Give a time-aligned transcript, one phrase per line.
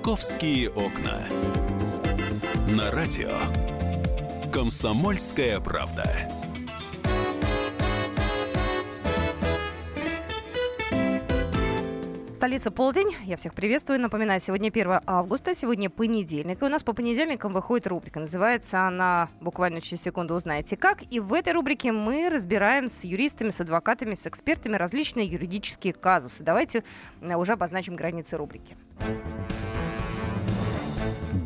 [0.00, 1.28] «Московские окна».
[2.66, 3.32] На радио
[4.50, 6.06] «Комсомольская правда».
[12.32, 13.14] Столица полдень.
[13.24, 14.00] Я всех приветствую.
[14.00, 16.62] Напоминаю, сегодня 1 августа, сегодня понедельник.
[16.62, 18.20] И у нас по понедельникам выходит рубрика.
[18.20, 21.02] Называется она буквально через секунду узнаете как.
[21.10, 26.42] И в этой рубрике мы разбираем с юристами, с адвокатами, с экспертами различные юридические казусы.
[26.42, 26.84] Давайте
[27.20, 28.78] э, уже обозначим границы рубрики.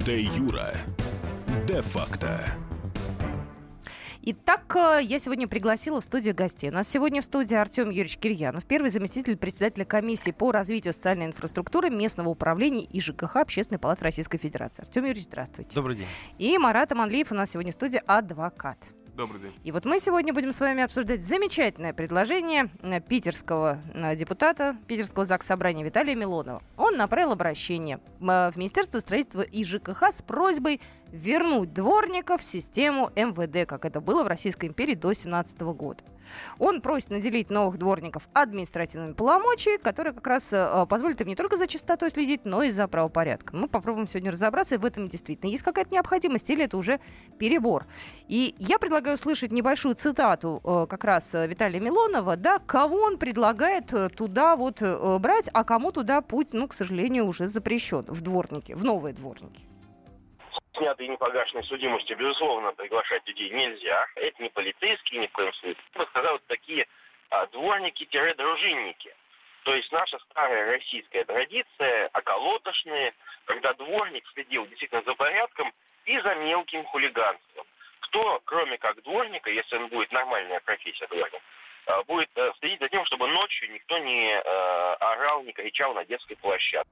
[0.04, 0.74] Де юра.
[1.66, 2.40] Де факто.
[4.26, 6.70] Итак, э, я сегодня пригласила в студию гостей.
[6.70, 11.26] У нас сегодня в студии Артем Юрьевич Кирьянов, первый заместитель председателя комиссии по развитию социальной
[11.26, 14.82] инфраструктуры местного управления и ЖКХ Общественной палаты Российской Федерации.
[14.82, 15.74] Артем Юрьевич, здравствуйте.
[15.74, 16.06] Добрый день.
[16.38, 18.78] И Марат Аманлиев у нас сегодня в студии адвокат.
[19.16, 19.52] Добрый день.
[19.62, 25.24] И вот мы сегодня будем с вами обсуждать замечательное предложение э, питерского э, депутата Питерского
[25.24, 26.60] ЗАГС Собрания Виталия Милонова.
[26.76, 30.80] Он направил обращение в Министерство строительства и ЖКХ с просьбой
[31.12, 36.02] вернуть дворников в систему МВД, как это было в Российской империи до 17 года.
[36.58, 41.56] Он просит наделить новых дворников административными полномочиями, которые как раз э, позволят им не только
[41.56, 43.60] за чистотой следить, но и за правопорядком.
[43.60, 47.00] Мы попробуем сегодня разобраться, и в этом действительно есть какая-то необходимость, или это уже
[47.38, 47.86] перебор.
[48.28, 53.18] И я предлагаю услышать небольшую цитату э, как раз э, Виталия Милонова, да, кого он
[53.18, 54.82] предлагает туда вот
[55.20, 59.66] брать, а кому туда путь, ну, к сожалению, уже запрещен в дворники, в новые дворники
[60.76, 64.06] снятой непогашенной судимостью, безусловно, приглашать людей нельзя.
[64.16, 65.76] Это не полицейские ни в коем случае.
[65.94, 66.86] Я бы сказал, такие
[67.30, 69.14] а, дворники-дружинники.
[69.64, 73.14] То есть наша старая российская традиция, околотошные,
[73.46, 75.72] когда дворник следил действительно за порядком
[76.04, 77.66] и за мелким хулиганством.
[78.00, 81.40] Кто, кроме как дворника, если он будет нормальная профессия дворник,
[81.86, 86.04] а, будет э, следить за тем, чтобы ночью никто не э, орал, не кричал на
[86.04, 86.90] детской площадке.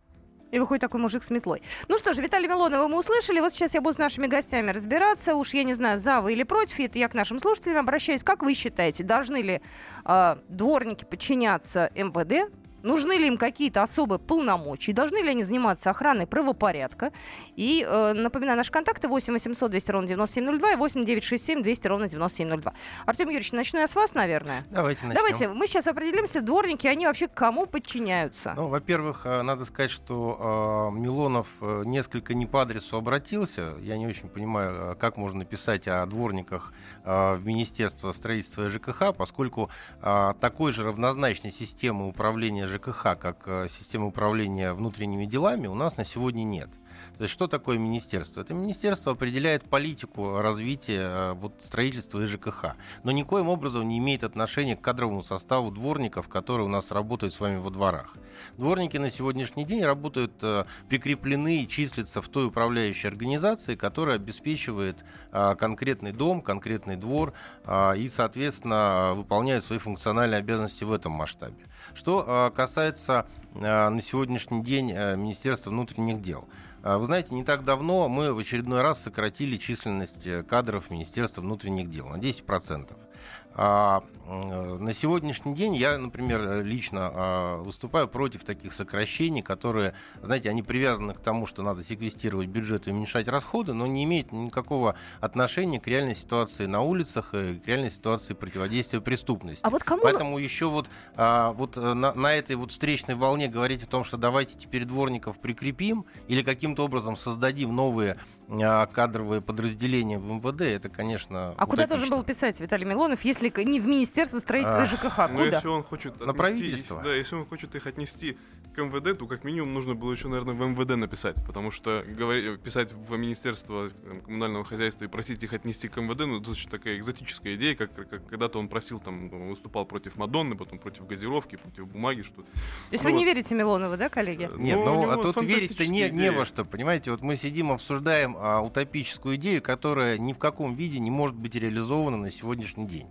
[0.53, 1.63] И выходит такой мужик с метлой.
[1.89, 3.41] Ну что ж, Виталий Милонова мы услышали.
[3.41, 5.35] Вот сейчас я буду с нашими гостями разбираться.
[5.35, 6.79] Уж я не знаю, за вы или против.
[6.79, 8.23] Это я к нашим слушателям обращаюсь.
[8.23, 9.63] Как вы считаете, должны ли
[10.05, 12.53] э, дворники подчиняться МВД?
[12.83, 14.93] Нужны ли им какие-то особые полномочия?
[14.93, 17.13] Должны ли они заниматься охраной правопорядка?
[17.57, 22.09] И э, напоминаю, наши контакты 8 800 200 ровно 9702 и 8 967 200 ровно
[22.09, 22.73] 9702.
[23.07, 24.65] Артем Юрьевич, начну я с вас, наверное.
[24.71, 25.17] Давайте начнем.
[25.17, 28.55] Давайте, мы сейчас определимся, дворники, они вообще кому подчиняются?
[28.57, 33.77] Ну, во-первых, э, надо сказать, что э, Милонов э, несколько не по адресу обратился.
[33.81, 36.73] Я не очень понимаю, э, как можно писать о дворниках
[37.05, 39.71] э, в Министерство строительства и ЖКХ, поскольку
[40.01, 45.97] э, такой же равнозначной системы управления ЖКХ, как э, система управления внутренними делами, у нас
[45.97, 46.71] на сегодня нет.
[47.23, 48.41] То есть что такое министерство?
[48.41, 52.75] Это министерство определяет политику развития э, вот, строительства и ЖКХ,
[53.05, 57.39] но никоим образом не имеет отношения к кадровому составу дворников, которые у нас работают с
[57.39, 58.17] вами во дворах.
[58.59, 65.05] Дворники на сегодняшний день работают, э, прикреплены и числятся в той управляющей организации, которая обеспечивает
[65.31, 67.35] э, конкретный дом, конкретный двор
[67.97, 71.67] и, соответственно, выполняет свои функциональные обязанности в этом масштабе.
[71.95, 76.49] Что касается на сегодняшний день Министерства внутренних дел.
[76.83, 81.41] А, вы знаете, не так давно мы в очередной раз сократили численность э, кадров Министерства
[81.41, 82.91] внутренних дел на 10%.
[83.55, 90.63] А на сегодняшний день я, например, лично а, выступаю против таких сокращений, которые, знаете, они
[90.63, 95.81] привязаны к тому, что надо секвестировать бюджет и уменьшать расходы, но не имеют никакого отношения
[95.81, 99.65] к реальной ситуации на улицах и к реальной ситуации противодействия преступности.
[99.65, 100.03] А вот кому...
[100.03, 104.05] Поэтому еще вот, а, вот э, на, на этой вот встречной волне говорить о том,
[104.05, 108.19] что давайте теперь дворников прикрепим или каким-то образом создадим новые
[108.93, 111.55] кадровые подразделения в МВД, это, конечно...
[111.57, 115.19] А куда должен был писать Виталий Милонов, если не в Министерство строительства и ЖКХ?
[115.31, 115.57] Ну, куда?
[115.57, 117.01] если он хочет На правительство.
[117.03, 118.37] Да, если он хочет их отнести
[118.73, 122.57] к МВД, то как минимум нужно было еще, наверное, в МВД написать, потому что говори,
[122.57, 126.71] писать в Министерство там, коммунального хозяйства и просить их отнести к МВД, ну, это очень
[126.71, 131.57] такая экзотическая идея, как, как когда-то он просил, там, выступал против Мадонны, потом против газировки,
[131.57, 132.51] против бумаги, что-то.
[132.51, 132.59] То
[132.93, 133.35] есть ну, вы не вот.
[133.35, 134.51] верите Милонову, да, коллеги?
[134.57, 137.11] Нет, Ну, ну, а тут верить-то не, не во что, понимаете?
[137.11, 141.55] Вот мы сидим, обсуждаем а, утопическую идею, которая ни в каком виде не может быть
[141.55, 143.07] реализована на сегодняшний день.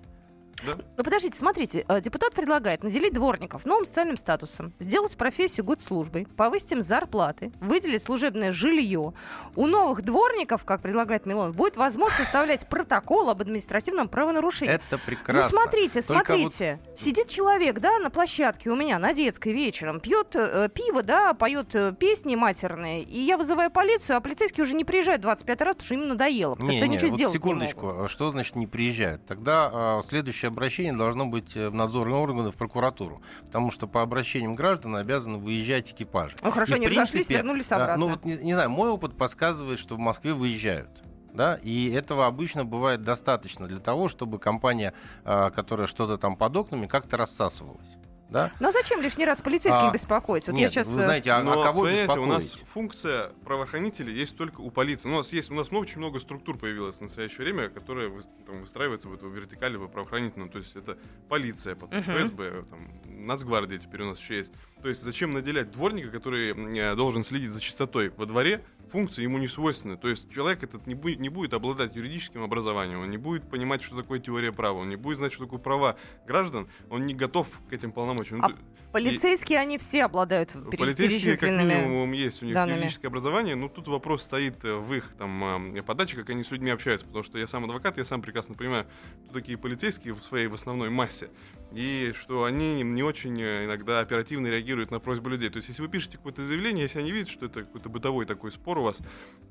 [0.65, 6.71] Ну подождите, смотрите, э, депутат предлагает наделить дворников новым социальным статусом, сделать профессию госслужбой, повысить
[6.71, 9.13] им зарплаты, выделить служебное жилье.
[9.55, 14.73] У новых дворников, как предлагает Милонов, будет возможность составлять протокол об административном правонарушении.
[14.75, 15.43] Это прекрасно.
[15.43, 20.69] Ну смотрите, смотрите, сидит человек, да, на площадке у меня на детской вечером, пьет э,
[20.73, 25.21] пиво, да, поет э, песни матерные, и я вызываю полицию, а полицейские уже не приезжают
[25.21, 27.85] 25 раз, потому что им надоело, потому Не, что не, ничего вот сделать не секундочку,
[27.87, 28.01] могут.
[28.01, 29.25] а что значит не приезжают?
[29.25, 33.21] Тогда а, следующее обращение должно быть в надзорные органы, в прокуратуру.
[33.45, 36.36] Потому что по обращениям граждан обязаны выезжать экипажи.
[36.44, 37.98] Ну хорошо, И, они разошлись, принципе, вернулись а, обратно.
[37.98, 41.03] Ну вот, не, не знаю, мой опыт подсказывает, что в Москве выезжают.
[41.33, 44.94] Да, и этого обычно бывает достаточно для того, чтобы компания,
[45.24, 47.97] а, которая что-то там под окнами, как-то рассасывалась.
[48.31, 48.50] Да?
[48.62, 50.48] Ну а зачем лишний раз полицейских А, беспокоить?
[50.48, 50.88] Вот я Нет, сейчас...
[50.88, 52.69] вы э, знаете, а, а Но, кого понимаете, у нас беспокоить?
[52.69, 55.10] функция правоохранителей есть только у полиции.
[55.10, 58.10] У нас есть, у нас очень много структур появилось в настоящее время, которые
[58.48, 60.50] там, выстраиваются в эту вертикаль в правоохранительном.
[60.50, 60.98] То есть это
[61.28, 62.13] полиция, потом Мгм.
[62.25, 62.80] ФСБ, там,
[63.25, 64.53] Нацгвардия теперь у нас еще есть.
[64.81, 69.38] То есть зачем наделять дворника, который э, должен следить за чистотой во дворе, функции ему
[69.38, 69.95] не свойственны.
[69.97, 73.81] То есть человек этот не будет, не будет обладать юридическим образованием, он не будет понимать,
[73.83, 75.95] что такое теория права, он не будет знать, что такое права
[76.27, 78.44] граждан, он не готов к этим полномочиям.
[78.44, 78.56] А Ну,
[78.91, 82.75] Полицейские, они все обладают пере- Полицейские, как минимум, есть у них данными.
[82.79, 86.51] юридическое образование, но тут вопрос стоит э, в их там э, подаче, как они с
[86.51, 88.88] людьми общаются, потому что я сам адвокат, я сам прекрасно понимаю,
[89.23, 91.29] кто такие полицейские в своей в основной массе,
[91.73, 95.50] и что они не очень э, иногда оперативно реагируют на просьбы людей.
[95.50, 98.51] То есть, если вы пишете какое-то заявление, если они видят, что это какой-то бытовой такой
[98.51, 99.00] спор у вас,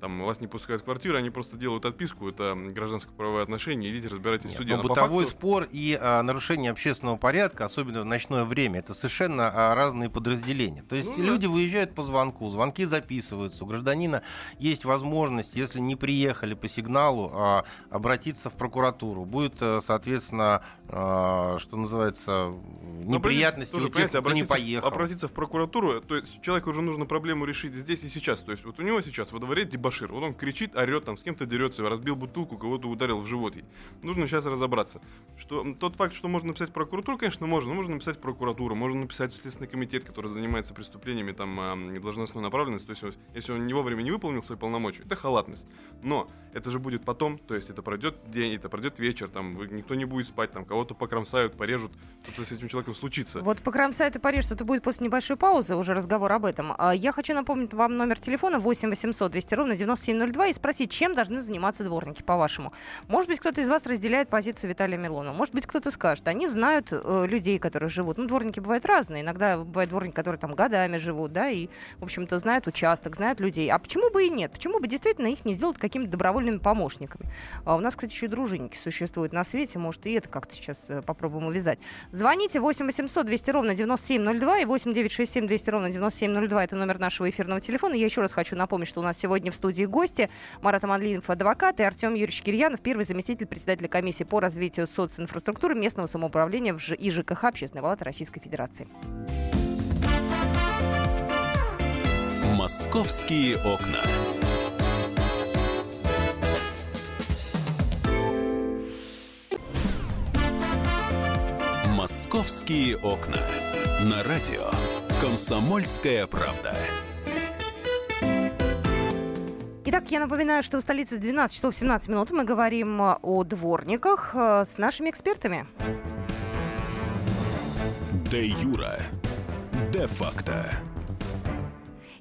[0.01, 4.47] там вас не пускают в квартиру, они просто делают отписку, это гражданско-правовые отношения, идите разбирайтесь
[4.51, 4.77] в Нет, суде.
[4.77, 9.51] но бытовой факту- спор и а, нарушение общественного порядка, особенно в ночное время, это совершенно
[9.71, 10.83] а, разные подразделения.
[10.83, 11.31] То есть Ну да.
[11.31, 14.23] люди выезжают по звонку, звонки записываются, у гражданина
[14.59, 19.25] есть возможность, если не приехали по сигналу, а, обратиться в прокуратуру.
[19.25, 22.53] Будет, э, соответственно, что называется,
[23.05, 24.89] Но неприятности тоже, у тех, кто не поехал.
[24.89, 28.43] обратиться в прокуратуру, то есть человеку уже нужно проблему решить здесь и сейчас.
[28.43, 31.23] То есть вот у него сейчас во дворе дебашир, вот он кричит, орет, там с
[31.23, 33.55] кем-то дерется, разбил бутылку, кого-то ударил в живот.
[33.55, 33.65] ей.
[34.03, 35.01] Нужно сейчас разобраться.
[35.37, 37.71] Что тот факт, что можно написать прокуратуру, конечно, можно.
[37.71, 42.87] Но можно написать прокуратуру, можно написать Следственный комитет, который занимается преступлениями там а, должностной направленности.
[42.87, 45.67] То есть если он не вовремя не выполнил свои полномочия, это халатность.
[46.03, 49.95] Но это же будет потом, то есть это пройдет день, это пройдет вечер, там никто
[49.95, 51.93] не будет спать, там кого-то покромсают, порежут,
[52.23, 53.41] что-то с этим человеком случится.
[53.41, 56.75] Вот по Крамсайту Париж что-то будет после небольшой паузы, уже разговор об этом.
[56.79, 61.15] А Я хочу напомнить вам номер телефона 8 800 200 ровно 9702 и спросить, чем
[61.15, 62.73] должны заниматься дворники, по-вашему.
[63.09, 65.35] Может быть, кто-то из вас разделяет позицию Виталия Милонова.
[65.35, 68.17] Может быть, кто-то скажет, они знают э, людей, которые живут.
[68.17, 69.23] Ну, дворники бывают разные.
[69.23, 71.69] Иногда бывают дворники, которые там годами живут, да, и,
[71.99, 73.71] в общем-то, знают участок, знают людей.
[73.71, 74.53] А почему бы и нет?
[74.53, 77.31] Почему бы действительно их не сделать какими-то добровольными помощниками?
[77.65, 79.79] А у нас, кстати, еще и дружинники существуют на свете.
[79.79, 81.79] Может, и это как-то сейчас э, попробуем увязать.
[82.11, 86.65] Звоните 8 800 200 ровно 9702 и 8 967 200 ровно 9702.
[86.65, 87.95] Это номер нашего эфирного телефона.
[87.95, 90.31] Я еще раз хочу напомнить, что у нас сегодня в студии гости
[90.63, 96.07] Марат Аманлинов, адвокат, и Артем Юрьевич Кирьянов, первый заместитель председателя комиссии по развитию социнфраструктуры местного
[96.07, 98.87] самоуправления в и ЖКХ Общественной палаты Российской Федерации.
[102.57, 104.01] Московские окна.
[112.11, 113.39] Московские окна.
[114.01, 114.69] На радио.
[115.21, 116.75] Комсомольская правда.
[119.85, 124.65] Итак, я напоминаю, что в столице 12 часов 17 минут мы говорим о дворниках э,
[124.67, 125.69] с нашими экспертами.
[128.29, 128.99] Де Юра.
[129.93, 130.69] Де факто.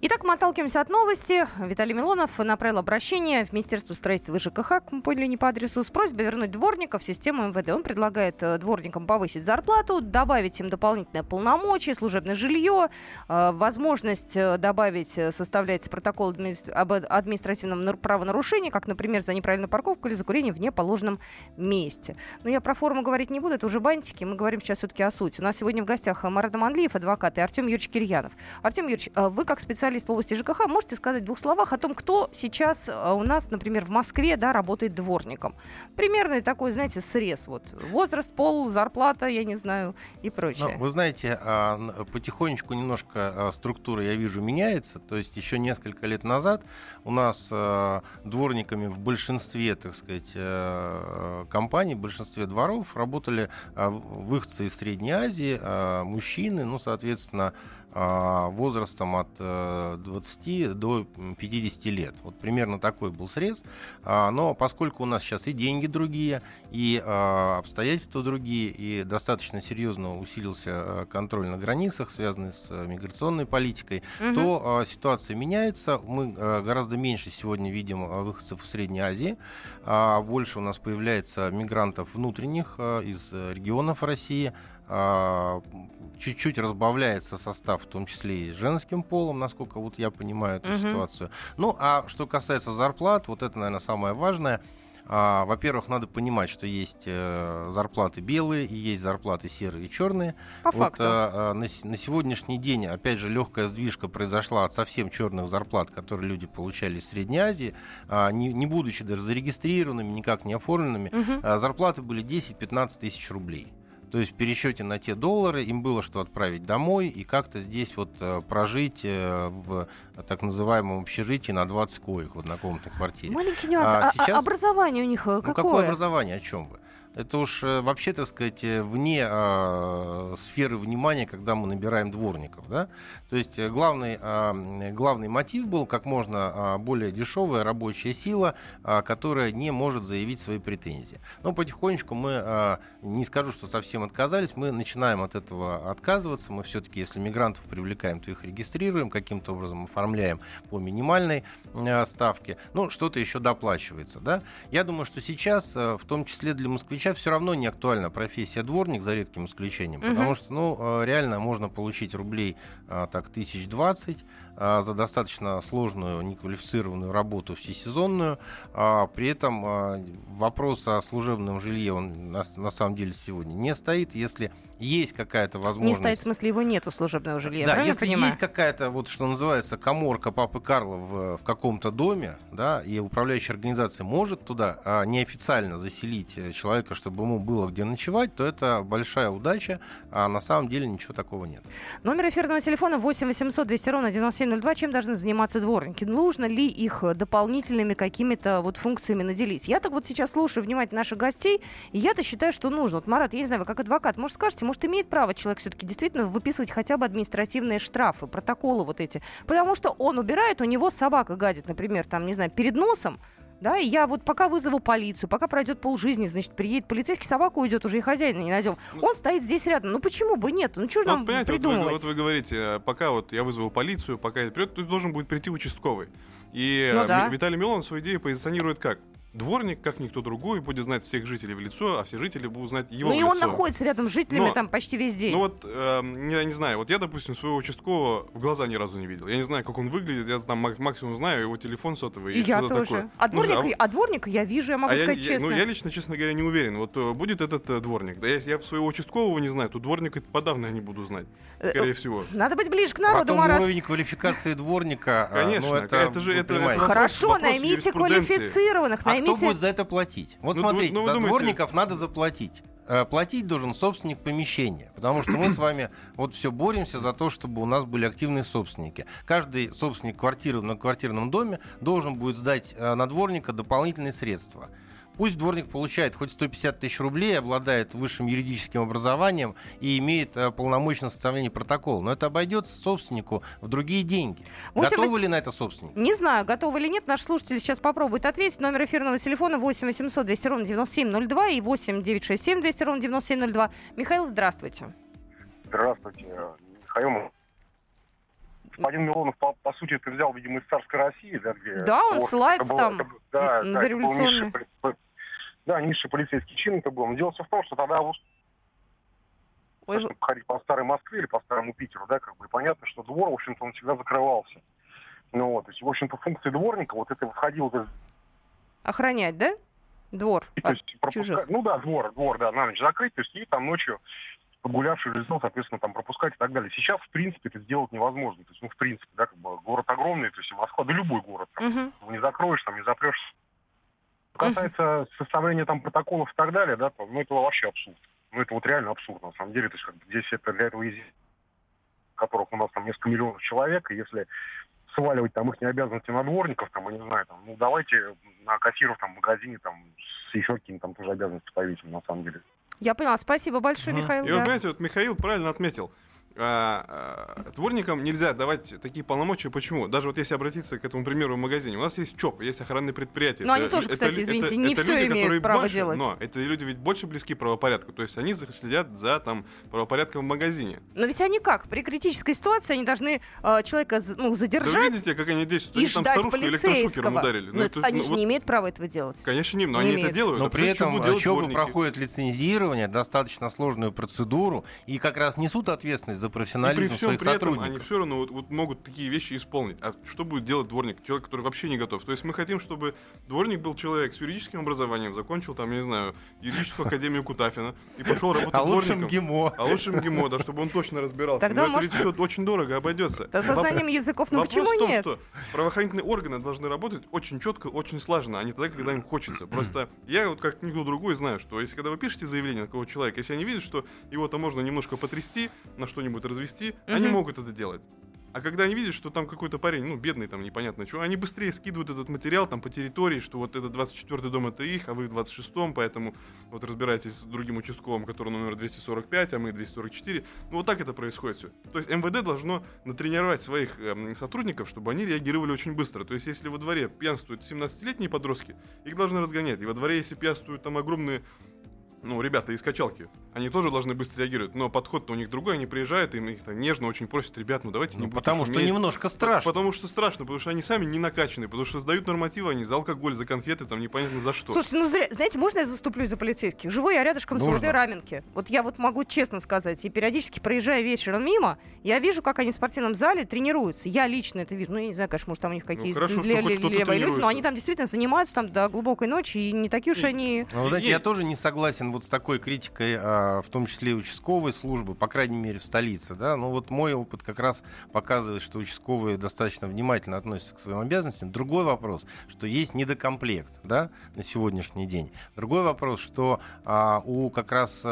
[0.01, 1.45] Итак, мы отталкиваемся от новости.
[1.59, 5.83] Виталий Милонов направил обращение в Министерство строительства и ЖКХ, как мы поняли, не по адресу,
[5.83, 7.67] с просьбой вернуть дворников в систему МВД.
[7.71, 12.87] Он предлагает э, дворникам повысить зарплату, добавить им дополнительное полномочие, служебное жилье,
[13.27, 16.33] э, возможность э, добавить, составлять протокол
[16.73, 21.19] об административном нар- правонарушении, как, например, за неправильную парковку или за курение в неположенном
[21.57, 22.15] месте.
[22.45, 25.11] Но я про форму говорить не буду, это уже бантики, мы говорим сейчас все-таки о
[25.11, 25.41] сути.
[25.41, 28.31] У нас сегодня в гостях Марат Аманлиев, адвокат, и Артем Юрьевич Кирьянов.
[28.61, 31.95] Артем Юрьевич, вы как специалист в области ЖКХ можете сказать в двух словах о том,
[31.95, 35.55] кто сейчас э, у нас, например, в Москве, да, работает дворником?
[35.95, 37.47] Примерный такой, знаете, срез.
[37.47, 40.69] Вот возраст, пол, зарплата, я не знаю, и прочее.
[40.73, 44.99] Ну, вы знаете, а, потихонечку немножко а, структура, я вижу, меняется.
[44.99, 46.63] То есть еще несколько лет назад
[47.03, 54.67] у нас а, дворниками в большинстве, так сказать, э, компаний, в большинстве дворов работали выходцы
[54.67, 55.59] из Средней Азии,
[56.03, 57.53] мужчины, ну, соответственно,
[57.93, 61.05] возрастом от э, 20 до
[61.37, 62.15] 50 лет.
[62.23, 63.63] Вот примерно такой был срез.
[64.03, 66.41] А, Но поскольку у нас сейчас и деньги другие,
[66.71, 72.85] и а, обстоятельства другие, и достаточно серьезно усилился а, контроль на границах, связанный с а,
[72.85, 74.35] миграционной политикой, Мгм.
[74.35, 75.99] то а, ситуация меняется.
[76.03, 79.37] Мы а, гораздо меньше сегодня видим а, выходцев из Средней Азии.
[79.83, 84.53] а Больше у нас появляется мигрантов внутренних а, из э, регионов России.
[84.89, 85.61] А,
[86.19, 90.67] Чуть-чуть разбавляется состав, в том числе и с женским полом, насколько вот я понимаю эту
[90.67, 90.77] Мгм.
[90.77, 91.29] ситуацию.
[91.55, 94.61] Ну, а что касается зарплат, вот это, наверное, самое важное.
[95.11, 100.35] А, во-первых, надо понимать, что есть э, зарплаты белые и есть зарплаты серые и черные.
[100.61, 101.03] По вот, факту.
[101.05, 106.45] а, на, сегодняшний день, опять же, легкая сдвижка произошла от совсем черных зарплат, которые люди
[106.45, 107.73] получали из Средней Азии,
[108.07, 111.11] а, не, не будучи даже зарегистрированными, никак не оформленными.
[111.43, 113.71] А, зарплаты были 10-15 тысяч рублей.
[114.11, 117.95] То есть в пересчете на те доллары им было что отправить домой и как-то здесь
[117.95, 119.87] вот э, прожить э, в
[120.27, 123.31] так называемом общежитии на 20 коек в однокомнатной квартире.
[123.33, 123.87] Маленький нюанс.
[123.87, 125.53] А А- а сейчас- образование у них э, Ну, какое?
[125.63, 126.79] какое образование, о чем вы?
[127.15, 132.69] Это уж э, вообще, так сказать, э, вне э, сферы внимания, когда мы набираем дворников.
[132.69, 132.87] Да?
[133.29, 138.53] То есть э, главный, э, главный мотив был как можно э, более дешевая рабочая сила,
[138.83, 141.19] э, которая не может заявить свои претензии.
[141.41, 146.53] Но потихонечку мы, э, не скажу, что совсем отказались, мы начинаем от этого отказываться.
[146.53, 152.57] Мы все-таки, если мигрантов привлекаем, то их регистрируем, каким-то образом оформляем по минимальной э, ставке.
[152.73, 154.19] Ну, что-то еще доплачивается.
[154.19, 154.43] Да?
[154.69, 158.63] Я думаю, что сейчас, э, в том числе для москвича, все равно не актуальна профессия
[158.63, 160.01] дворник, за редким исключением.
[160.01, 160.09] Мгм.
[160.09, 164.25] Потому что, ну, э, реально можно получить рублей э, так тысяч двадцать
[164.57, 168.37] э, за достаточно сложную, неквалифицированную работу всесезонную.
[168.73, 170.05] А При этом
[170.37, 174.15] вопрос о служебном жилье, он на, на самом деле сегодня не стоит.
[174.15, 175.99] Если есть какая-то Не возможность...
[175.99, 177.65] стоит в смысле, его нету служебного жилья.
[177.65, 178.27] Да, если понимаю?
[178.27, 183.53] есть какая-то, вот что называется, коморка Папы Карла в, в каком-то доме, да, и управляющая
[183.53, 188.81] организация может туда а, неофициально заселить э, человека, чтобы ему было где ночевать, то это
[188.83, 189.79] большая удача,
[190.11, 191.61] а на самом деле ничего такого нет.
[192.03, 194.75] Номер эфирного телефона 8 800 200 ровно 9702.
[194.75, 196.05] Чем должны заниматься дворники?
[196.05, 199.67] Нужно ли их э, дополнительными какими-то вот функциями наделить?
[199.67, 202.97] Я так вот сейчас слушаю внимательно наших гостей, и я-то считаю, что нужно.
[202.97, 205.83] Вот, Марат, я не знаю, вы как адвокат, может, скажете, может, имеет право человек все-таки
[205.83, 209.19] действительно выписывать хотя бы административные штрафы, протоколы вот эти?
[209.47, 213.19] Потому что он убирает, у него собака гадит, например, там, не знаю, перед носом,
[213.61, 217.83] да, и я вот пока вызову полицию, пока пройдет полжизни, значит, приедет полицейский, собака уйдет,
[217.83, 218.77] уже и хозяина не найдем.
[219.01, 219.91] Он стоит здесь рядом.
[219.91, 220.73] Ну почему бы нет?
[220.75, 221.93] Ну что же Ну, нам вот, понимаете, вот вы, придумывать?
[221.93, 225.49] вот вы говорите, э, пока вот я вызову полицию, пока придет, тут должен будет прийти
[225.49, 226.09] участковый.
[226.53, 227.27] И Ну э, да.
[227.27, 228.99] Виталий Милонов свою идею позиционирует как?
[229.33, 232.87] Дворник, как никто другой, будет знать всех жителей в лицо, а все жители будут знать
[232.89, 235.33] его ну и он находится рядом с жителями Но- там почти весь день.
[235.33, 238.97] Ну вот, эм, я не знаю, вот я, допустим, своего участкового в глаза ни разу
[238.97, 239.27] не видел.
[239.27, 242.39] Я не знаю, как он выглядит, я там мак- максимум знаю его телефон сотовый и
[242.39, 242.85] и я тоже.
[242.85, 243.09] такое.
[243.19, 245.49] А, Ну, дворника, а- а дворника я вижу, я могу а сказать я- честно.
[245.51, 246.77] ну, я лично, честно говоря, не уверен.
[246.79, 248.19] Вот э, будет этот э, дворник.
[248.19, 251.27] Да я, я своего участкового не знаю, то дворника подавно я не буду знать,
[251.59, 252.23] Э, скорее всего.
[252.31, 253.59] Надо быть ближе к народу, Потом Марат.
[253.59, 258.49] уровень квалификации дворника, а, Конечно, ну, это, это же- это- это Хорошо, наймите юриспруденции.
[259.19, 260.37] А кто будет за это платить?
[260.41, 262.63] Вот Ну, смотрите, ну, за думаете- дворников надо заплатить.
[262.87, 267.29] Э, Платить должен собственник помещения, потому что мы с вами вот все боремся за то,
[267.29, 269.05] чтобы у нас были активные собственники.
[269.25, 274.69] Каждый собственник квартиры на квартирном доме должен будет сдать э, на дворника дополнительные средства.
[275.19, 281.09] Пусть дворник получает хоть 150 тысяч рублей, обладает высшим юридическим образованием и имеет э, полномочное
[281.09, 284.41] составление протокола, но это обойдется собственнику в другие деньги.
[284.73, 285.93] Восемь Готовы вос- ли на это собственник?
[285.97, 288.61] Не знаю, готовы или нет, наш слушатель сейчас попробует ответить.
[288.61, 293.71] Номер эфирного телефона 8 800 200 ровно 9702 и 8 967 200 ровно 9702.
[293.97, 294.85] Михаил, здравствуйте.
[295.65, 296.27] Здравствуйте,
[296.81, 297.31] Михаил.
[298.71, 301.75] Господин Милонов, по, по сути, это взял, видимо, из царской России, да, где...
[301.83, 303.89] Да, он вот, ссылается это было- там это- да, на да, это
[305.65, 307.05] Да, низший полицейский чин это был.
[307.07, 308.13] Но дело все в том, что тогда Ой,
[310.01, 313.03] если походить по старой Москве или по старому Питеру, да, как бы и понятно, что
[313.03, 314.61] двор, в общем-то, он всегда закрывался.
[315.31, 317.87] Ну вот, то есть, в общем-то, функции дворника, вот это входило вот из
[318.83, 319.53] охранять, да?
[320.11, 320.45] Двор.
[320.61, 321.49] то есть, пропуска- чужих.
[321.49, 323.99] Ну да, двор, двор, да, на ночь закрыть, то есть и там ночью
[324.61, 326.69] погулявший жильцов, соответственно, там пропускать и так далее.
[326.71, 328.43] Сейчас, в принципе, это сделать невозможно.
[328.43, 330.93] То есть, ну, в принципе, да, как бы город огромный, то есть и Москва, да
[330.93, 331.65] любой город, там,
[332.01, 333.35] его не закроешь, там, не запрешь.
[334.31, 337.97] Что касается составления там протоколов и так далее, да, то, ну, это вообще абсурд.
[338.31, 339.69] Ну, это вот реально абсурд, на самом деле.
[339.69, 340.83] То есть, как бы, здесь это для этого
[342.15, 344.27] которых у нас там несколько миллионов человек, и если
[344.93, 348.97] сваливать там их обязанности на дворников, там, я не знаю, там, ну, давайте на кассиров
[348.97, 349.75] там в магазине там
[350.29, 352.41] с еще какими-то там тоже обязанности повесим, на самом деле.
[352.79, 353.17] Я поняла.
[353.17, 354.03] Спасибо большое, Мгм.
[354.03, 354.25] Михаил.
[354.25, 354.35] И да.
[354.35, 355.91] вот, понимаете, вот Михаил правильно отметил.
[356.41, 359.49] А, а, дворникам нельзя давать такие полномочия.
[359.49, 359.87] Почему?
[359.87, 361.77] Даже вот если обратиться к этому примеру в магазине.
[361.77, 363.43] У нас есть ЧОП, есть охранные предприятия.
[363.43, 365.59] Но Это- они тоже, это кстати, извините, это- не это всё люди, имеют которые право
[365.61, 365.97] больше- делать.
[365.97, 367.91] Но это люди ведь больше близки правопорядку.
[367.91, 370.79] То есть они следят за там, правопорядком в магазине.
[370.95, 371.67] Но ведь они как?
[371.67, 375.75] При критической ситуации они должны э, человека ну, Да задержать вы видите, как они действуют?
[375.75, 377.19] и Они там ждать старушку электрошокером полицейского.
[377.19, 377.51] ударили.
[377.51, 379.17] Но это- они ну, же вот, не имеют права этого делать.
[379.23, 380.09] Конечно, не, но не они имеют.
[380.11, 380.39] это делают.
[380.39, 386.21] Но А при этом ЧОПы проходят лицензирование, достаточно сложную процедуру, и как раз несут ответственность
[386.21, 387.69] за и И профессионализм при всем своих при этом сотрудников.
[387.69, 389.77] они все равно вот, вот могут такие вещи исполнить.
[389.81, 391.03] А что будет делать дворник?
[391.03, 392.03] Человек, который вообще не готов.
[392.03, 392.95] То есть мы хотим, чтобы
[393.27, 398.03] дворник был человек с юридическим образованием, закончил там, я не знаю, юридическую академию Кутафина и
[398.03, 399.09] пошел работать А лучшим дворником.
[399.09, 399.53] ГИМО.
[399.57, 401.39] А лучше МГИМО, да, чтобы он точно разбирался.
[401.41, 403.27] Тогда, Но это может- ведь всё очень дорого обойдется.
[403.31, 405.01] Да, со знанием языков, ну Вопрос почему в том, нет?
[405.01, 405.19] что
[405.51, 409.47] правоохранительные органы должны работать очень четко, очень слаженно, а не тогда, когда им хочется.
[409.47, 412.85] Просто я вот как никто другой знаю, что если когда вы пишете заявление на какого
[412.85, 417.13] человека, если они видят, что его-то можно немножко потрясти, на что-нибудь развести, они Мгм.
[417.13, 417.81] могут это делать.
[418.31, 421.51] А когда они видят, что там какой-то парень, ну, бедный там, непонятно что, они быстрее
[421.51, 425.07] скидывают этот материал там по территории, что вот этот 24-й дом это их, а вы
[425.07, 426.13] в 26-м, поэтому
[426.51, 430.23] вот разбирайтесь с другим участковым, который номер 245, а мы 244.
[430.51, 431.49] Ну, вот так это происходит все.
[431.71, 436.03] То есть МВД должно натренировать своих эм, сотрудников, чтобы они реагировали очень быстро.
[436.03, 439.59] То есть если во дворе пьянствуют 17-летние подростки, их должны разгонять.
[439.59, 441.23] И во дворе, если пьянствуют там огромные
[442.03, 445.65] ну, ребята из качалки, они тоже должны быстро реагировать, но подход-то у них другой, они
[445.65, 448.53] приезжают, им их там нежно очень просят, ребят, ну давайте не Ну, будете потому что
[448.53, 448.67] шуметь».
[448.69, 449.51] немножко страшно.
[449.51, 452.75] Потому что страшно, потому что они сами не накачаны, потому что сдают нормативы они за
[452.75, 454.53] алкоголь, за конфеты, там непонятно за что.
[454.53, 456.71] Слушайте, ну зря- знаете, можно я заступлюсь за полицейских?
[456.71, 457.57] Живу я рядышком с Нужно.
[457.57, 458.23] УВД Раменки.
[458.33, 462.51] Вот я вот могу честно сказать, и периодически проезжая вечером мимо, я вижу, как они
[462.51, 463.89] в спортивном зале тренируются.
[463.89, 464.71] Я лично это вижу.
[464.73, 467.19] Ну, я не знаю, конечно, может, там у них какие-то хоть ле- кто-то левые люди,
[467.19, 470.45] но они там действительно занимаются там до глубокой ночи, и не такие уж они...
[470.53, 473.65] Ну, вы знаете, И- я тоже не согласен вот с такой критикой, а, в том
[473.65, 476.15] числе и участковой службы, по крайней мере, в столице.
[476.15, 476.35] Да?
[476.35, 481.31] Ну вот мой опыт как раз показывает, что участковые достаточно внимательно относятся к своим обязанностям.
[481.31, 485.11] Другой вопрос, что есть недокомплект да, на сегодняшний день.
[485.35, 487.85] Другой вопрос, что а, у как раз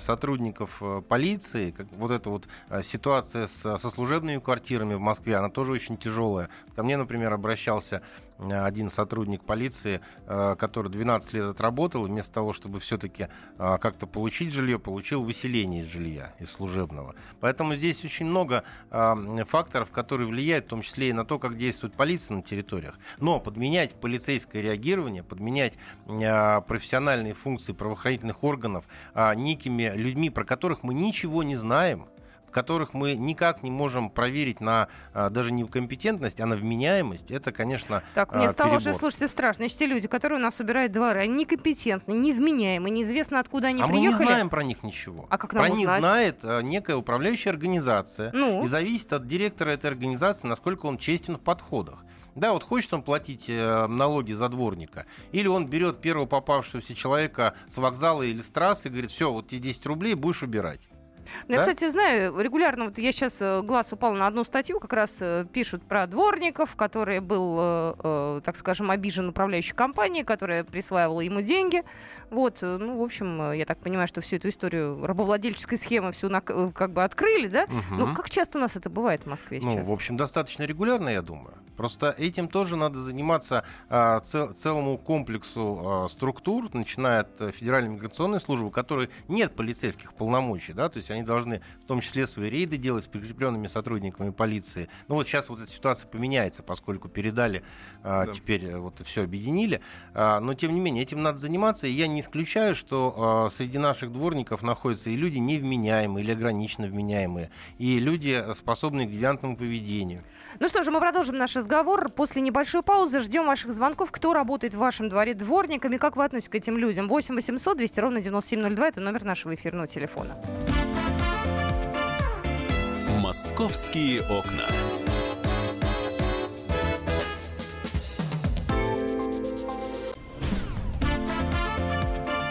[0.00, 5.72] сотрудников а, полиции вот эта вот а, ситуация со служебными квартирами в Москве, она тоже
[5.72, 6.48] очень тяжелая.
[6.74, 12.52] Ко мне, например, обращался э, один сотрудник полиции, э, который 12 лет отработал, вместо того,
[12.52, 17.14] чтобы все-таки как-то получить жилье, получил выселение из жилья, из служебного.
[17.40, 21.56] Поэтому здесь очень много э, факторов, которые влияют в том числе и на то, как
[21.56, 22.98] действует полиция на территориях.
[23.18, 30.82] Но подменять полицейское реагирование, подменять э, профессиональные функции правоохранительных органов э, некими людьми, про которых
[30.82, 32.06] мы ничего не знаем,
[32.52, 37.52] которых мы никак не можем проверить на а, даже не компетентность, а на вменяемость, это,
[37.52, 39.00] конечно, Так, мне а, стало уже, перебор.
[39.00, 39.62] слушайте, страшно.
[39.64, 43.86] Значит, те люди, которые у нас убирают дворы, они некомпетентны, невменяемы, неизвестно, откуда они а
[43.86, 44.26] мы не приехали.
[44.26, 45.26] знаем про них ничего.
[45.28, 46.00] А как нам про них узнать?
[46.00, 48.30] знает а, некая управляющая организация.
[48.32, 48.64] Ну?
[48.64, 52.04] И зависит от директора этой организации, насколько он честен в подходах.
[52.34, 57.54] Да, вот хочет он платить э, налоги за дворника, или он берет первого попавшегося человека
[57.68, 60.88] с вокзала или с трассы и говорит, все, вот тебе 10 рублей, будешь убирать.
[61.48, 61.60] Ну, я, Да?
[61.60, 65.82] кстати, знаю, регулярно, вот я сейчас глаз упал на одну статью, как раз э, пишут
[65.82, 71.82] про дворников, который был, э, э, так скажем, обижен управляющей компанией, которая присваивала ему деньги.
[72.30, 76.12] Вот, э, ну, в общем, э, я так понимаю, что всю эту историю рабовладельческой схемы
[76.12, 76.40] всю э,
[76.74, 77.66] как бы открыли, да?
[77.90, 78.14] Ну, Мгм.
[78.14, 79.88] как часто у нас это бывает в Москве Ну, сейчас?
[79.88, 81.54] в общем, достаточно регулярно, я думаю.
[81.76, 87.90] Просто этим тоже надо заниматься а, цел- целому комплексу а, структур, начиная от э, Федеральной
[87.90, 92.26] миграционной службы, у которой нет полицейских полномочий, да, то есть они должны в том числе
[92.26, 94.88] свои рейды делать с прикрепленными сотрудниками полиции.
[95.08, 97.62] Ну вот сейчас вот эта ситуация поменяется, поскольку передали,
[98.02, 98.32] а, Да.
[98.32, 99.80] теперь э, вот все объединили,
[100.14, 103.14] А, но тем не менее этим надо заниматься, и я не исключаю, что
[103.46, 109.06] а, среди наших дворников находятся и люди невменяемые или ограниченно вменяемые, и люди, э, способные
[109.06, 110.24] к девиантному поведению.
[110.60, 112.08] Ну что же, мы продолжим наш разговор.
[112.10, 114.10] После небольшой паузы ждем ваших звонков.
[114.10, 115.96] Кто работает в вашем дворе дворниками?
[115.96, 117.08] Как вы относитесь к этим людям?
[117.08, 118.88] 8 800 200 ровно 9702.
[118.88, 120.36] Это номер нашего эфирного телефона.
[123.32, 124.66] Московские окна.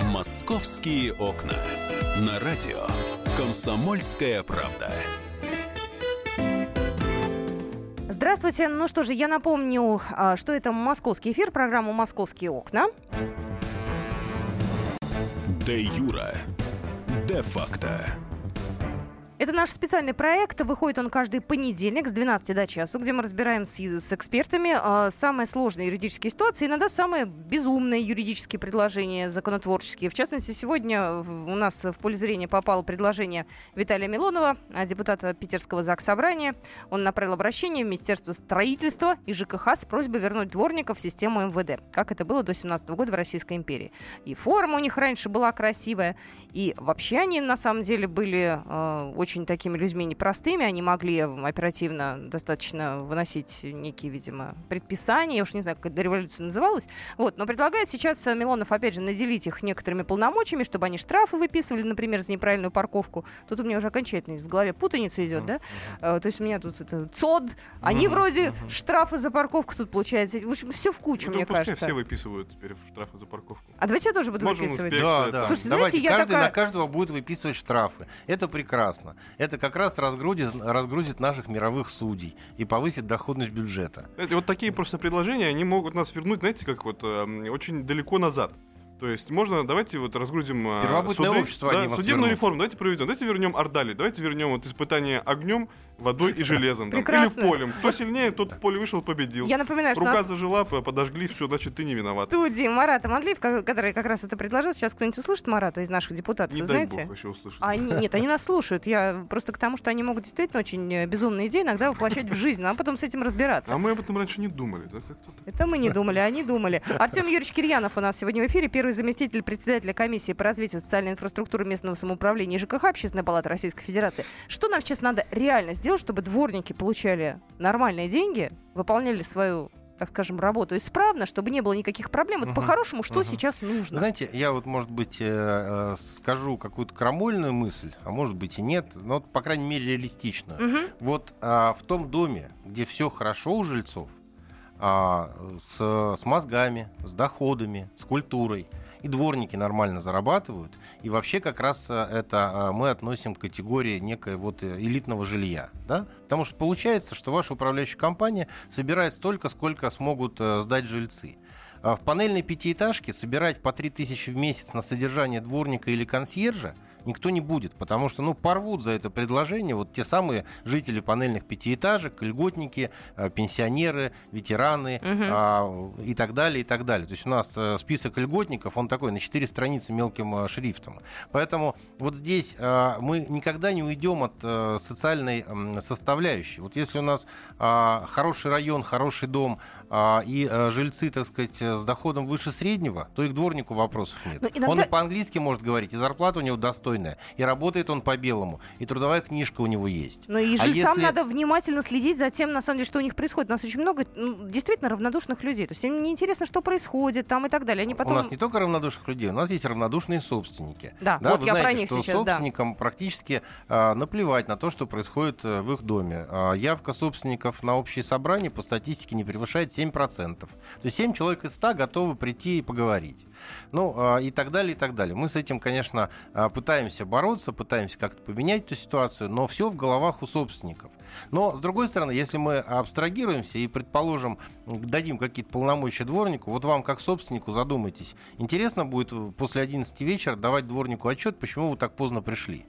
[0.05, 1.53] Московские окна.
[2.17, 2.87] На радио.
[3.37, 4.91] Комсомольская правда.
[8.09, 8.67] Здравствуйте.
[8.67, 12.87] Ну что же, я напомню, а, что это московский эфир, программа «Московские окна».
[15.63, 16.37] Де Юра.
[17.27, 18.03] Де факто.
[19.41, 20.61] Это наш специальный проект.
[20.61, 25.09] Выходит он каждый понедельник с 12 до часу, где мы разбираем с, с экспертами а,
[25.09, 30.11] самые сложные юридические ситуации, иногда самые безумные юридические предложения законотворческие.
[30.11, 35.81] В частности, сегодня у нас в поле зрения попало предложение Виталия Милонова, а, депутата Питерского
[35.81, 36.53] ЗАГС Собрания.
[36.91, 41.81] Он направил обращение в Министерство строительства и ЖКХ с просьбой вернуть дворников в систему МВД,
[41.91, 43.91] как это было до 17 года в Российской империи.
[44.23, 46.15] И форма у них раньше была красивая,
[46.53, 51.19] и вообще они на самом деле были э, очень очень такими людьми непростыми, они могли
[51.19, 57.37] оперативно достаточно выносить некие, видимо, предписания, я уж не знаю, как эта революция называлась, вот,
[57.37, 61.83] но предлагает сейчас э, Милонов, опять же, наделить их некоторыми полномочиями, чтобы они штрафы выписывали,
[61.83, 63.23] например, за неправильную парковку.
[63.47, 65.59] Тут у меня уже окончательно в голове путаница идет, да?
[66.01, 70.39] Э, То есть у меня тут это ЦОД, они вроде штрафы за парковку тут получается.
[70.39, 71.85] В общем, все в кучу, Ну, мне пускай кажется.
[71.85, 73.63] все выписывают теперь штрафы за парковку.
[73.77, 74.91] А давайте я тоже буду Можем выписывать.
[74.91, 75.03] успеть.
[75.05, 75.43] Да, это- да.
[75.45, 78.07] Слушайте, Давайте, знаете, я каждый такая- на каждого будет выписывать штрафы.
[78.27, 79.15] Это прекрасно.
[79.37, 84.09] Это как раз разгрузит, разгрузит наших мировых судей и повысит доходность бюджета.
[84.15, 88.17] Знаете, вот такие просто предложения, они могут нас вернуть, знаете, как вот эм, очень далеко
[88.19, 88.53] назад.
[89.01, 92.29] То есть можно, давайте вот разгрузим э, Первобытное суды, общество да, судебную вернут.
[92.29, 95.69] реформу, давайте проведем, давайте вернем Ордали, давайте вернем вот испытание огнем,
[96.01, 96.91] водой и железом.
[96.91, 97.71] там, или полем.
[97.73, 99.45] Кто сильнее, тот в поле вышел, победил.
[99.47, 102.29] Я напоминаю, что у Рука нас зажила, подожгли, все, значит, ты не виноват.
[102.29, 104.73] студии Марат Амадлиев, ко- который как раз это предложил.
[104.73, 106.99] Сейчас кто-нибудь услышит Марата из наших депутатов, Не вы знаете?
[107.01, 107.59] бог вообще услышать.
[107.61, 108.85] Они, нет, они нас слушают.
[108.87, 112.35] Я просто к тому, что они могут действительно очень э, безумные идеи иногда воплощать в
[112.35, 113.73] жизнь, а потом с этим разбираться.
[113.73, 114.87] А мы об этом раньше не думали.
[114.91, 114.99] Да?
[115.45, 116.81] Это мы не думали, они думали.
[116.99, 121.11] Артем Юрьевич Кирьянов у нас сегодня в эфире, первый заместитель председателя комиссии по развитию социальной
[121.11, 124.23] инфраструктуры местного самоуправления ЖКХ Общественной палаты Российской Федерации.
[124.47, 130.39] Что нам сейчас надо реально сделать, чтобы дворники получали нормальные деньги, выполняли свою так скажем,
[130.39, 132.39] работу исправно, чтобы не было никаких проблем.
[132.39, 132.55] Вот Мгм.
[132.55, 133.23] по-хорошему, что Мгм.
[133.23, 133.99] сейчас нужно?
[133.99, 138.63] Знаете, я вот, может быть, э, э, скажу какую-то крамольную мысль, а может быть и
[138.63, 140.59] нет, но, по крайней мере, реалистичную.
[140.59, 140.79] Мгм.
[141.01, 144.09] Вот а, в том доме, где все хорошо у жильцов,
[144.79, 148.65] а, с, с мозгами, с доходами, с культурой,
[149.01, 153.99] и дворники нормально зарабатывают, и вообще как раз а, это а, мы относим к категории
[153.99, 156.07] некой вот э, элитного жилья, да?
[156.23, 161.37] Потому что получается, что ваша управляющая компания собирает столько, сколько смогут э, сдать жильцы.
[161.81, 167.29] А В панельной пятиэтажке собирать по 3000 в месяц на содержание дворника или консьержа никто
[167.29, 172.21] не будет, потому что, ну, порвут за это предложение вот те самые жители панельных пятиэтажек,
[172.21, 175.29] льготники, э, пенсионеры, ветераны Мгм.
[175.29, 177.07] а, и так далее, и так далее.
[177.07, 180.99] То есть у нас э, список льготников, он такой на 4 страницы мелким э, шрифтом.
[181.31, 185.45] Поэтому вот здесь э, мы никогда не уйдем от э, социальной
[185.81, 186.61] составляющей.
[186.61, 187.25] Вот если у нас
[187.59, 189.59] а, хороший район, хороший дом
[189.93, 193.73] а, и э, жильцы, так сказать, э, с доходом выше среднего, то и к дворнику
[193.73, 194.41] вопросов нет.
[194.41, 198.01] Но Он иногда- и по-английски может говорить, и зарплата у него достойная, и работает он
[198.01, 200.29] по белому, и трудовая книжка у него есть.
[200.29, 203.01] Но и А жильцам если- надо внимательно следить за тем, на самом деле, что у
[203.01, 203.49] них происходит.
[203.49, 205.67] У нас очень много ну, действительно равнодушных людей.
[205.67, 207.83] То есть им неинтересно, что происходит там и так далее.
[207.83, 208.13] Они потом...
[208.13, 210.93] У нас не только равнодушных людей, у нас есть равнодушные собственники.
[211.01, 212.31] Да, вот вы я про знаете, них что сейчас, да.
[212.35, 216.25] собственникам практически а, наплевать на то, что происходит э, в их доме.
[216.29, 220.39] А, явка собственников на общее собрание по статистике не превышает 7%.
[220.39, 220.47] То
[220.83, 223.25] есть 7 человек из 100 готовы прийти и поговорить.
[223.71, 225.15] Ну, а, и так далее, и так далее.
[225.15, 229.75] Мы с этим, конечно, а, пытаемся бороться, пытаемся как-то поменять эту ситуацию, но все в
[229.75, 230.91] головах у собственников.
[231.31, 236.83] Но, с другой стороны, если мы абстрагируемся и, предположим, дадим какие-то полномочия дворнику, вот вам,
[236.83, 241.95] как собственнику, задумайтесь, интересно будет э, после 11 вечера давать дворнику отчет, почему вы так
[241.95, 242.65] поздно пришли.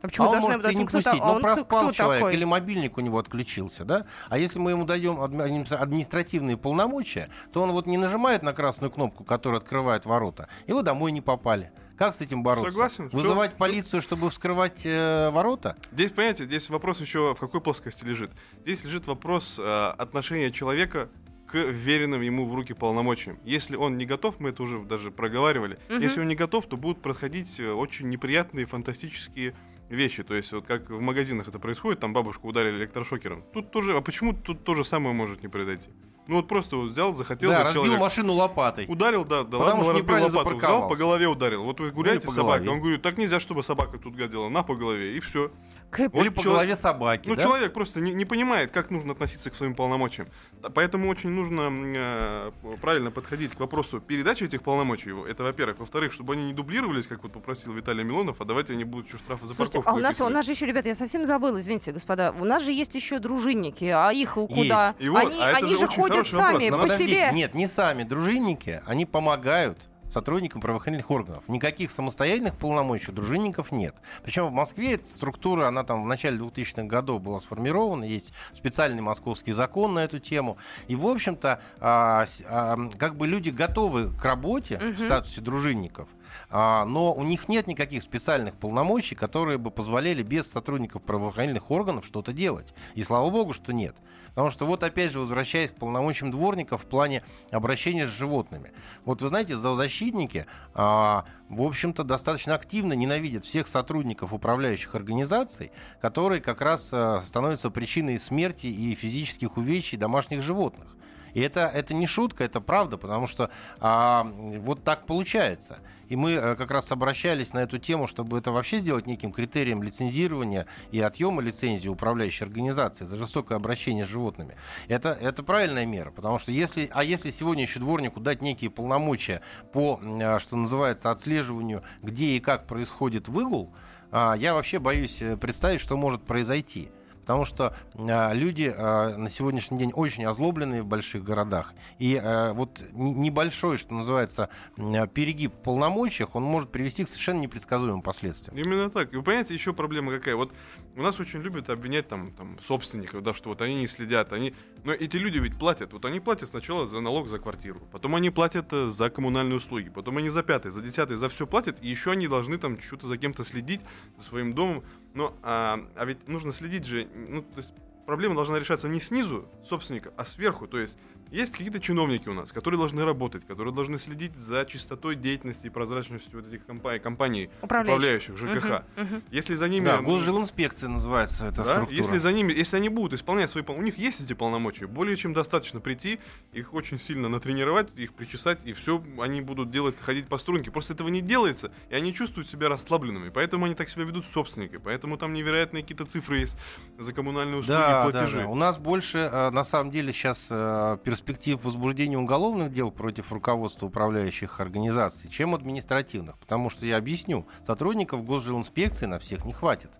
[0.00, 1.92] А почему а он может и не кто-то- пустить, а но он кто- проспал кто
[1.92, 2.34] человек, такой?
[2.34, 4.06] или мобильник у него отключился, да?
[4.28, 8.90] А если мы ему даем адми- административные полномочия, то он вот не нажимает на красную
[8.92, 11.72] кнопку, которая открывает ворота, и вы домой не попали.
[11.96, 12.70] Как с этим бороться?
[12.70, 13.08] Согласен.
[13.08, 15.76] Вызывать Всё- полицию, чтобы вскрывать э, ворота?
[15.90, 18.30] Здесь, понимаете, здесь вопрос еще в какой плоскости лежит.
[18.62, 21.08] Здесь лежит вопрос э, отношения человека
[21.50, 23.38] к веренным ему в руки полномочиям.
[23.42, 26.00] Если он не готов, мы это уже даже проговаривали, Мгм.
[26.00, 29.54] если он не готов, то будут происходить э, очень неприятные, фантастические
[29.88, 30.22] вещи.
[30.22, 33.42] То есть вот как в магазинах это происходит, там бабушку ударили электрошокером.
[33.52, 35.88] Тут тоже, а почему тут то же самое может не произойти?
[36.26, 38.00] Ну вот просто вот взял, захотел да, разбил человек.
[38.00, 38.84] машину лопатой.
[38.86, 41.64] Ударил, да, да Потому ладно, что разбил лопату, взял, по голове ударил.
[41.64, 44.62] Вот вы гуляете по с собакой, он говорит, так нельзя, чтобы собака тут гадила, на
[44.62, 45.50] по голове, и все.
[45.90, 46.14] Кэп.
[46.16, 47.42] Или по человек- голове собаки, Ну, да?
[47.42, 50.28] человек просто не, не понимает, как нужно относиться к своим полномочиям.
[50.74, 55.12] Поэтому очень нужно э, правильно подходить к вопросу передачи этих полномочий.
[55.30, 55.78] Это, во-первых.
[55.78, 59.18] Во-вторых, чтобы они не дублировались, как вот попросил Виталий Милонов, а давайте они будут еще
[59.18, 60.34] штрафы за Слушайте, парковку а у нас, у выписывать.
[60.34, 63.84] нас же еще, ребята, я совсем забыла, извините, господа, у нас же есть еще дружинники,
[63.84, 64.94] а их куда?
[64.98, 66.30] И вот, они а они же ходят вопрос.
[66.30, 67.30] сами по Подождите, себе.
[67.32, 69.78] Нет, не сами дружинники, они помогают
[70.10, 71.44] сотрудникам правоохранительных органов.
[71.48, 73.94] Никаких самостоятельных полномочий дружинников нет.
[74.22, 79.02] Причем в Москве эта структура, она там в начале 2000-х годов была сформирована, есть специальный
[79.02, 80.56] московский закон на эту тему.
[80.86, 84.96] И, в общем-то, а, а, как бы люди готовы к работе в Мгм.
[84.98, 86.08] статусе дружинников,
[86.50, 92.32] но у них нет никаких специальных полномочий, которые бы позволяли без сотрудников правоохранительных органов что-то
[92.32, 92.74] делать.
[92.94, 93.96] И слава богу, что нет.
[94.38, 98.70] Потому что вот опять же, возвращаясь к полномочиям дворников в плане обращения с животными.
[99.04, 106.40] Вот вы знаете, зоозащитники, а, в общем-то, достаточно активно ненавидят всех сотрудников управляющих организаций, которые
[106.40, 110.94] как раз а, становятся причиной смерти и физических увечий домашних животных.
[111.38, 113.48] И это, это не шутка, это правда, потому что
[113.78, 115.78] а, вот так получается.
[116.08, 119.80] И мы а, как раз обращались на эту тему, чтобы это вообще сделать неким критерием
[119.80, 124.56] лицензирования и отъема лицензии управляющей организации за жестокое обращение с животными.
[124.88, 129.40] Это, это правильная мера, потому что если, а если сегодня еще дворнику дать некие полномочия
[129.72, 133.72] по, а, что называется, отслеживанию, где и как происходит выгул,
[134.10, 136.90] а, я вообще боюсь э, представить, что может произойти.
[137.28, 141.74] Потому что э, люди э, на сегодняшний день очень озлобленные в больших городах.
[141.98, 148.00] И э, вот небольшой, что называется, перегиб в полномочиях, он может привести к совершенно непредсказуемым
[148.00, 148.56] последствиям.
[148.56, 149.12] Именно так.
[149.12, 150.36] И вы понимаете, еще проблема какая?
[150.36, 150.54] Вот
[150.96, 154.54] у нас очень любят обвинять там, там собственников, да, что вот они не следят, они...
[154.84, 155.92] Но эти люди ведь платят.
[155.92, 159.90] Вот они платят сначала за налог за квартиру, потом они платят э, за коммунальные услуги,
[159.90, 163.06] потом они за пятый, за десятый, за все платят, и еще они должны там что-то
[163.06, 163.82] за кем-то следить,
[164.16, 164.82] за своим домом.
[165.18, 167.74] Но, а, а ведь нужно следить же, ну, то есть
[168.06, 170.68] проблема должна решаться не снизу собственника, а сверху.
[170.68, 170.96] То есть
[171.30, 175.70] есть какие-то чиновники у нас, которые должны работать, которые должны следить за чистотой деятельности и
[175.70, 178.82] прозрачностью вот этих компаний, компаний управляющих, ЖКХ.
[178.96, 179.22] Угу, угу.
[179.30, 179.86] Если за ними...
[179.86, 181.74] Да, госжилинспекция называется эта да?
[181.74, 181.96] структура.
[181.96, 183.64] Если за ними, если они будут исполнять свои...
[183.68, 186.20] У них есть эти полномочия, более чем достаточно прийти,
[186.52, 190.70] их очень сильно натренировать, их причесать, и все они будут делать, ходить по струнке.
[190.70, 193.28] Просто этого не делается, и они чувствуют себя расслабленными.
[193.28, 194.80] Поэтому они так себя ведут с собственниками.
[194.82, 196.56] Поэтому там невероятные какие-то цифры есть
[196.98, 198.38] за коммунальные услуги да, и платежи.
[198.38, 198.48] Да, да.
[198.48, 203.86] У нас больше, э, на самом деле, сейчас э, перспектив возбуждения уголовных дел против руководства
[203.86, 206.38] управляющих организаций, чем административных.
[206.38, 209.90] Потому что, я объясню, сотрудников госжилинспекции на всех не хватит.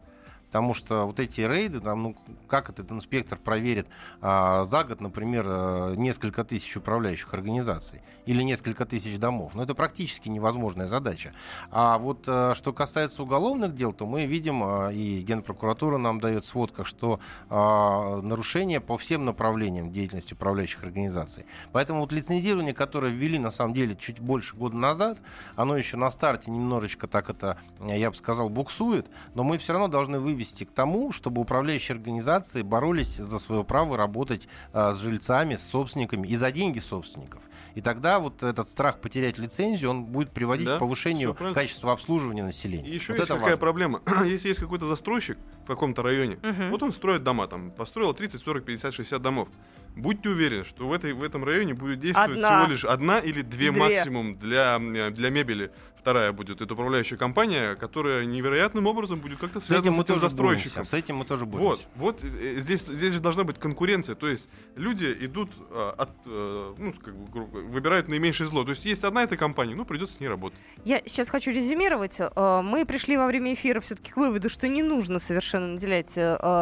[0.49, 3.87] Потому что вот эти рейды, там, ну, как этот инспектор проверит
[4.23, 9.53] а, за год, например, а, несколько тысяч управляющих организаций или несколько тысяч домов?
[9.55, 11.33] Ну, это практически невозможная задача.
[11.71, 16.47] А вот а, что касается уголовных дел, то мы видим, а, и Генпрокуратура нам дает
[16.47, 21.45] сводка, что а, нарушения по всем направлениям деятельности управляющих организаций.
[21.73, 25.19] Поэтому вот лицензирование, которое ввели, на самом деле, чуть больше года назад,
[25.57, 29.89] оно еще на старте немножечко так это, я бы сказал, буксует, но мы все равно
[29.89, 35.01] должны вывести вывести к тому, чтобы управляющие организации боролись за свое право работать а, с
[35.01, 37.41] жильцами, с собственниками и за деньги собственников.
[37.75, 42.45] И тогда вот этот страх потерять лицензию, он будет приводить да, к повышению качества обслуживания
[42.45, 42.89] населения.
[42.89, 43.57] И еще вот есть какая важно.
[43.59, 44.03] проблема.
[44.25, 46.71] Если есть какой-то застройщик в каком-то районе, угу.
[46.71, 49.49] вот он строит дома, там, построил 30, 40, 50, 60 домов.
[49.97, 52.61] Будьте уверены, что в, этой, в этом районе будет действовать одна.
[52.61, 53.81] всего лишь одна или две, две.
[53.81, 59.93] максимум для, для мебели вторая будет это управляющая компания, которая невероятным образом будет как-то связана
[59.93, 60.73] с, этим, с этим застройщиком.
[60.75, 60.91] Боремся.
[60.91, 61.65] С этим мы тоже будем.
[61.65, 64.15] Вот, вот э, здесь, здесь же должна быть конкуренция.
[64.15, 68.65] То есть люди идут а, от, а, ну, как бы, выбирают наименьшее зло.
[68.65, 70.59] То есть есть одна эта компания, ну, придется с ней работать.
[70.85, 72.19] Я сейчас хочу резюмировать.
[72.37, 76.15] Мы пришли во время эфира все-таки к выводу, что не нужно совершенно наделять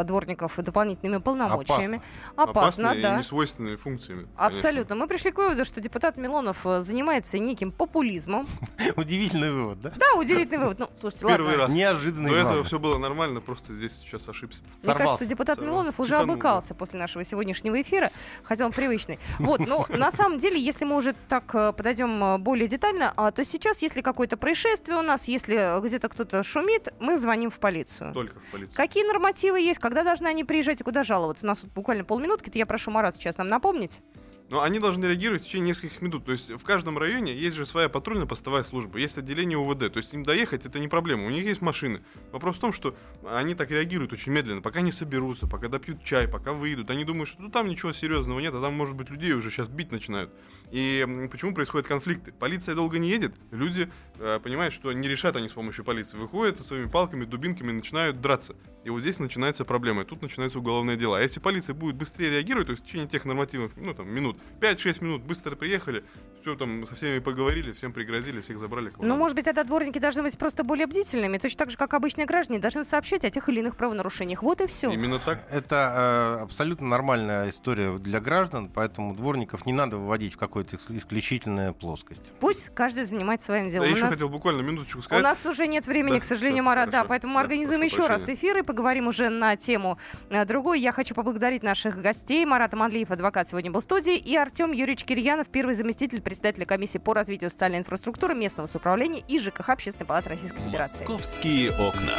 [0.06, 2.00] дворников дополнительными полномочиями.
[2.36, 2.90] Опасно.
[2.90, 3.14] Опасно, да.
[3.14, 4.28] и несвойственными функциями.
[4.36, 4.94] Абсолютно.
[4.94, 8.46] Мы пришли к выводу, что депутат Милонов занимается неким популизмом.
[8.96, 9.92] Удивительно удивительный вывод, да?
[9.96, 10.78] Да, удивительный вывод.
[10.78, 11.66] Ну, слушайте, Первый ладно.
[11.66, 11.74] раз.
[11.74, 12.30] Неожиданный.
[12.30, 14.60] До этого все было нормально, просто здесь сейчас ошибся.
[14.62, 15.04] Мне Сорвался.
[15.04, 15.72] кажется, депутат Сорвался.
[15.72, 16.74] Милонов уже Чеканул, обыкался да.
[16.76, 18.10] после нашего сегодняшнего эфира,
[18.42, 19.18] хотя он привычный.
[19.38, 23.30] Вот, но на самом деле, если мы уже так э, подойдем э, более детально, а,
[23.30, 28.12] то сейчас, если какое-то происшествие у нас, если где-то кто-то шумит, мы звоним в полицию.
[28.12, 28.76] Только в полицию.
[28.76, 31.46] Какие нормативы есть, когда должны они приезжать и куда жаловаться?
[31.46, 34.00] У нас буквально полминутки, то я прошу Марат сейчас нам напомнить.
[34.48, 36.24] Но они должны реагировать в течение нескольких минут.
[36.24, 39.92] То есть в каждом районе есть же своя патрульно-постовая служба, есть отделение УВД.
[39.92, 41.26] То есть им доехать это не проблема.
[41.26, 42.02] У них есть машины.
[42.32, 42.96] Вопрос в том, что
[43.28, 46.90] они так реагируют очень медленно, пока не соберутся, пока допьют чай, пока выйдут.
[46.90, 49.68] Они думают, что ну, там ничего серьезного нет, а там, может быть, людей уже сейчас
[49.68, 50.32] бить начинают.
[50.70, 52.32] И почему происходят конфликты?
[52.32, 56.16] Полиция долго не едет, люди э, понимают, что не решат они с помощью полиции.
[56.16, 58.54] Выходят со своими палками, дубинками, начинают драться.
[58.86, 61.18] И вот здесь начинается проблема, и тут начинается уголовное дело.
[61.18, 64.38] А если полиция будет быстрее реагировать, то есть в течение тех нормативных, ну там, минут,
[64.60, 66.04] 5-6 минут, быстро приехали,
[66.40, 68.92] все там со всеми поговорили, всем пригрозили, всех забрали.
[69.00, 72.26] Ну, может быть, тогда дворники должны быть просто более бдительными, точно так же, как обычные
[72.26, 74.44] граждане должны сообщать о тех или иных правонарушениях.
[74.44, 74.92] Вот и все.
[74.92, 75.40] Именно так.
[75.50, 81.74] Это э, абсолютно нормальная история для граждан, поэтому дворников не надо выводить в какую-то исключительную
[81.74, 82.32] плоскость.
[82.38, 83.80] Пусть каждый занимается своим делом.
[83.80, 84.12] Да, я еще нас...
[84.12, 85.24] хотел буквально минуточку сказать.
[85.24, 87.96] У нас уже нет времени, да, к сожалению, все, Марат, да, поэтому мы организуем еще
[87.96, 88.12] прощения.
[88.12, 90.80] раз эфир и поговорим уже на тему э, другой.
[90.80, 92.44] Я хочу поблагодарить наших гостей.
[92.44, 96.98] Марат Манлиев, адвокат, сегодня был в студии, и Артем Юрьевич Кирьянов, первый заместитель председателя комиссии
[96.98, 101.06] по развитию социальной инфраструктуры местного самоуправления и ЖКХ Общественной палаты Российской Федерации.
[101.06, 102.12] Московские окна.